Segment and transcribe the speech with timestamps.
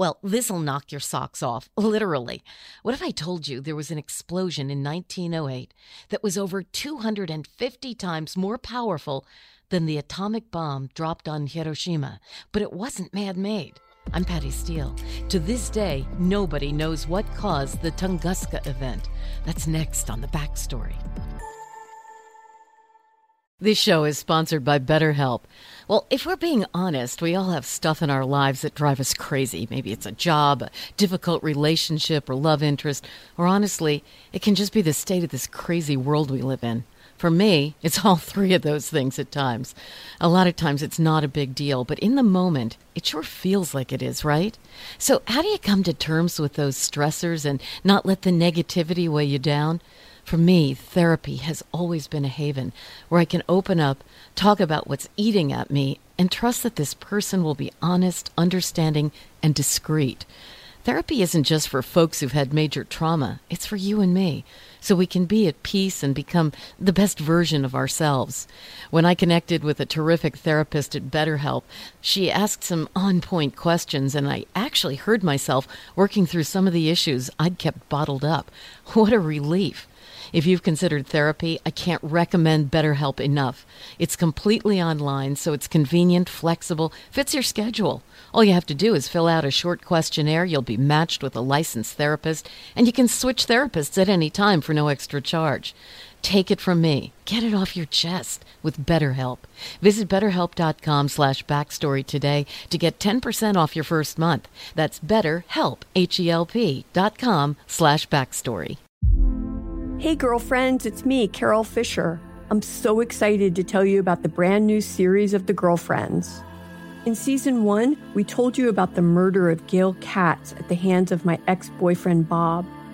[0.00, 2.42] Well, this'll knock your socks off, literally.
[2.82, 5.74] What if I told you there was an explosion in 1908
[6.08, 9.26] that was over 250 times more powerful
[9.68, 12.18] than the atomic bomb dropped on Hiroshima,
[12.50, 13.78] but it wasn't man made?
[14.14, 14.96] I'm Patty Steele.
[15.28, 19.10] To this day, nobody knows what caused the Tunguska event.
[19.44, 20.94] That's next on the backstory.
[23.62, 25.42] This show is sponsored by BetterHelp.
[25.86, 29.12] Well, if we're being honest, we all have stuff in our lives that drive us
[29.12, 29.68] crazy.
[29.68, 34.72] Maybe it's a job, a difficult relationship, or love interest, or honestly, it can just
[34.72, 36.84] be the state of this crazy world we live in.
[37.18, 39.74] For me, it's all three of those things at times.
[40.22, 43.22] A lot of times it's not a big deal, but in the moment, it sure
[43.22, 44.56] feels like it is, right?
[44.96, 49.06] So, how do you come to terms with those stressors and not let the negativity
[49.06, 49.82] weigh you down?
[50.30, 52.72] For me, therapy has always been a haven
[53.08, 54.04] where I can open up,
[54.36, 59.10] talk about what's eating at me, and trust that this person will be honest, understanding,
[59.42, 60.24] and discreet.
[60.84, 64.44] Therapy isn't just for folks who've had major trauma, it's for you and me,
[64.80, 68.48] so we can be at peace and become the best version of ourselves.
[68.90, 71.62] When I connected with a terrific therapist at BetterHelp,
[72.00, 76.72] she asked some on point questions, and I actually heard myself working through some of
[76.72, 78.50] the issues I'd kept bottled up.
[78.94, 79.86] What a relief!
[80.32, 83.66] If you've considered therapy, I can't recommend BetterHelp enough.
[83.98, 88.02] It's completely online, so it's convenient, flexible, fits your schedule.
[88.32, 90.44] All you have to do is fill out a short questionnaire.
[90.44, 94.60] You'll be matched with a licensed therapist, and you can switch therapists at any time
[94.70, 95.74] for no extra charge.
[96.22, 97.12] Take it from me.
[97.24, 99.38] Get it off your chest with BetterHelp.
[99.82, 104.46] Visit betterhelp.com slash backstory today to get 10% off your first month.
[104.76, 108.76] That's betterhelp, H-E-L-P dot com slash backstory.
[109.98, 112.20] Hey, girlfriends, it's me, Carol Fisher.
[112.48, 116.44] I'm so excited to tell you about the brand new series of The Girlfriends.
[117.06, 121.10] In season one, we told you about the murder of Gail Katz at the hands
[121.10, 122.64] of my ex boyfriend Bob.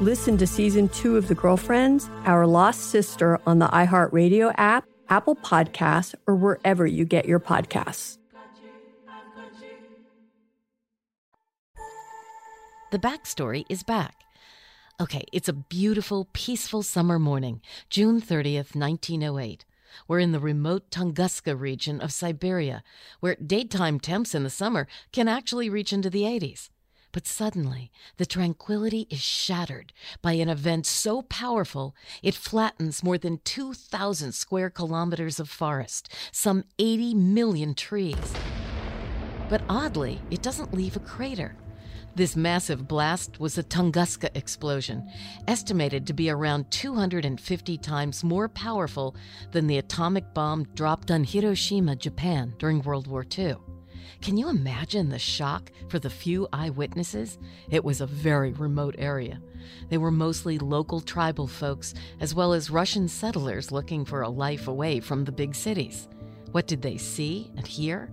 [0.00, 5.34] Listen to season two of The Girlfriends, Our Lost Sister on the iHeartRadio app, Apple
[5.34, 8.16] Podcasts, or wherever you get your podcasts.
[12.92, 14.14] The backstory is back.
[15.00, 17.60] Okay, it's a beautiful, peaceful summer morning,
[17.90, 19.64] June 30th, 1908.
[20.06, 22.84] We're in the remote Tunguska region of Siberia,
[23.18, 26.68] where daytime temps in the summer can actually reach into the 80s.
[27.10, 33.40] But suddenly, the tranquility is shattered by an event so powerful it flattens more than
[33.44, 38.34] 2,000 square kilometers of forest, some 80 million trees.
[39.48, 41.56] But oddly, it doesn't leave a crater.
[42.14, 45.08] This massive blast was a Tunguska explosion,
[45.46, 49.14] estimated to be around 250 times more powerful
[49.52, 53.56] than the atomic bomb dropped on Hiroshima, Japan during World War II.
[54.20, 57.38] Can you imagine the shock for the few eyewitnesses?
[57.70, 59.40] It was a very remote area.
[59.88, 64.68] They were mostly local tribal folks, as well as Russian settlers looking for a life
[64.68, 66.08] away from the big cities.
[66.52, 68.10] What did they see and hear?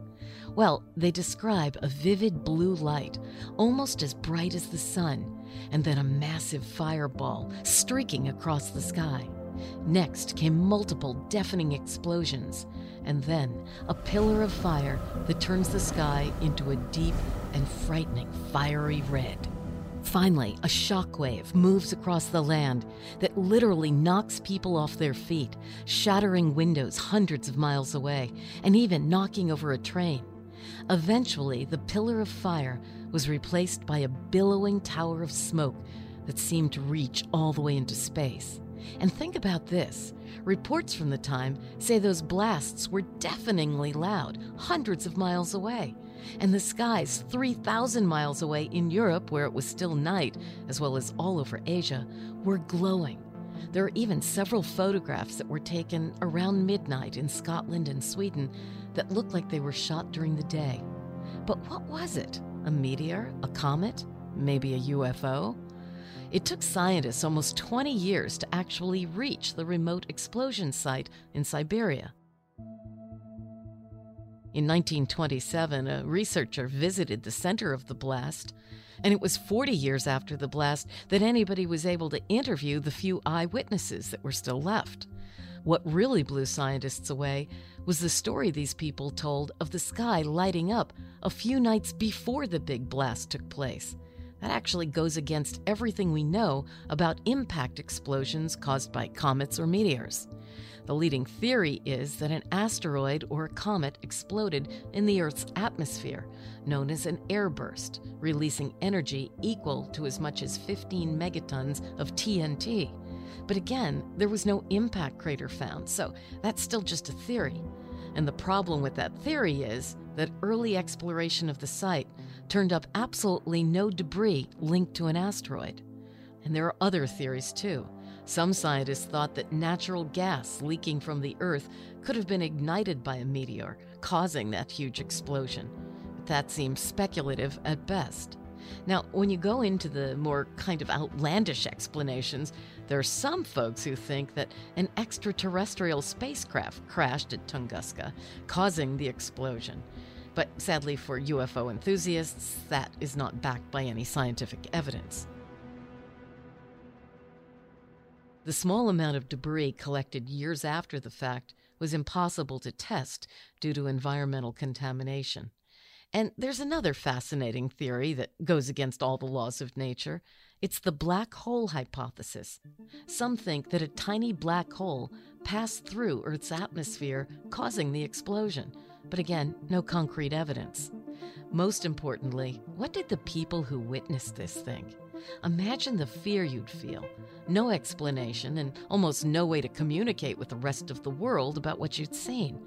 [0.56, 3.20] Well, they describe a vivid blue light,
[3.58, 9.28] almost as bright as the sun, and then a massive fireball streaking across the sky.
[9.86, 12.68] Next came multiple deafening explosions,
[13.06, 17.16] and then a pillar of fire that turns the sky into a deep
[17.54, 19.48] and frightening fiery red.
[20.04, 22.86] Finally, a shockwave moves across the land
[23.20, 25.56] that literally knocks people off their feet,
[25.86, 28.32] shattering windows hundreds of miles away,
[28.64, 30.24] and even knocking over a train.
[30.90, 32.80] Eventually, the pillar of fire
[33.12, 35.76] was replaced by a billowing tower of smoke
[36.28, 38.60] that seemed to reach all the way into space.
[39.00, 40.14] And think about this
[40.44, 45.96] reports from the time say those blasts were deafeningly loud, hundreds of miles away.
[46.40, 50.38] And the skies 3,000 miles away in Europe, where it was still night,
[50.70, 52.08] as well as all over Asia,
[52.44, 53.22] were glowing.
[53.72, 58.50] There are even several photographs that were taken around midnight in Scotland and Sweden
[58.94, 60.82] that look like they were shot during the day.
[61.46, 62.42] But what was it?
[62.66, 63.34] A meteor?
[63.44, 64.06] A comet?
[64.36, 65.56] Maybe a UFO?
[66.32, 72.14] It took scientists almost 20 years to actually reach the remote explosion site in Siberia.
[74.54, 78.54] In 1927, a researcher visited the center of the blast,
[79.04, 82.92] and it was 40 years after the blast that anybody was able to interview the
[82.92, 85.08] few eyewitnesses that were still left.
[85.66, 87.50] What really blew scientists away
[87.86, 90.94] was the story these people told of the sky lighting up
[91.24, 93.96] a few nights before the big blast took place.
[94.46, 100.28] That actually goes against everything we know about impact explosions caused by comets or meteors.
[100.86, 106.28] The leading theory is that an asteroid or a comet exploded in the Earth's atmosphere,
[106.64, 112.92] known as an airburst, releasing energy equal to as much as 15 megatons of TNT.
[113.48, 116.14] But again, there was no impact crater found, so
[116.44, 117.64] that's still just a theory.
[118.14, 122.08] And the problem with that theory is that early exploration of the site
[122.50, 125.82] turned up absolutely no debris linked to an asteroid.
[126.44, 127.88] And there are other theories too.
[128.26, 131.70] Some scientists thought that natural gas leaking from the Earth
[132.02, 135.70] could have been ignited by a meteor, causing that huge explosion.
[136.16, 138.38] But that seems speculative at best.
[138.88, 142.52] Now, when you go into the more kind of outlandish explanations,
[142.88, 148.12] there are some folks who think that an extraterrestrial spacecraft crashed at Tunguska,
[148.48, 149.84] causing the explosion.
[150.36, 155.28] But sadly for UFO enthusiasts, that is not backed by any scientific evidence.
[158.44, 163.28] The small amount of debris collected years after the fact was impossible to test
[163.60, 165.50] due to environmental contamination.
[166.14, 170.22] And there's another fascinating theory that goes against all the laws of nature.
[170.62, 172.60] It's the black hole hypothesis.
[173.08, 175.12] Some think that a tiny black hole
[175.44, 178.72] passed through Earth's atmosphere, causing the explosion.
[179.10, 180.92] But again, no concrete evidence.
[181.52, 184.88] Most importantly, what did the people who witnessed this think?
[185.44, 187.06] Imagine the fear you'd feel.
[187.48, 191.80] No explanation and almost no way to communicate with the rest of the world about
[191.80, 192.60] what you'd seen.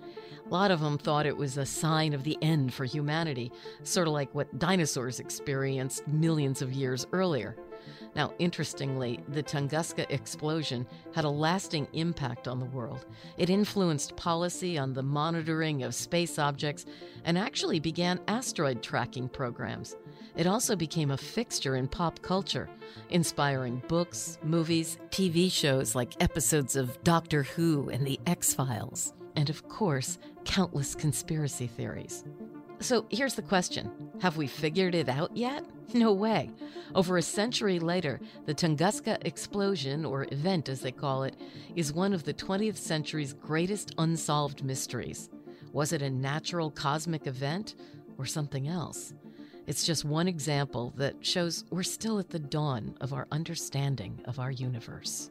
[0.46, 3.52] A lot of them thought it was a sign of the end for humanity,
[3.82, 7.56] sort of like what dinosaurs experienced millions of years earlier.
[8.14, 13.06] Now, interestingly, the Tunguska explosion had a lasting impact on the world.
[13.36, 16.86] It influenced policy on the monitoring of space objects
[17.24, 19.96] and actually began asteroid tracking programs.
[20.36, 22.68] It also became a fixture in pop culture,
[23.10, 29.50] inspiring books, movies, TV shows like episodes of Doctor Who and The X Files, and
[29.50, 32.24] of course, countless conspiracy theories.
[32.80, 33.90] So here's the question
[34.20, 35.64] Have we figured it out yet?
[35.94, 36.50] No way.
[36.94, 41.34] Over a century later, the Tunguska explosion, or event as they call it,
[41.76, 45.30] is one of the 20th century's greatest unsolved mysteries.
[45.72, 47.74] Was it a natural cosmic event
[48.18, 49.14] or something else?
[49.66, 54.38] It's just one example that shows we're still at the dawn of our understanding of
[54.38, 55.30] our universe.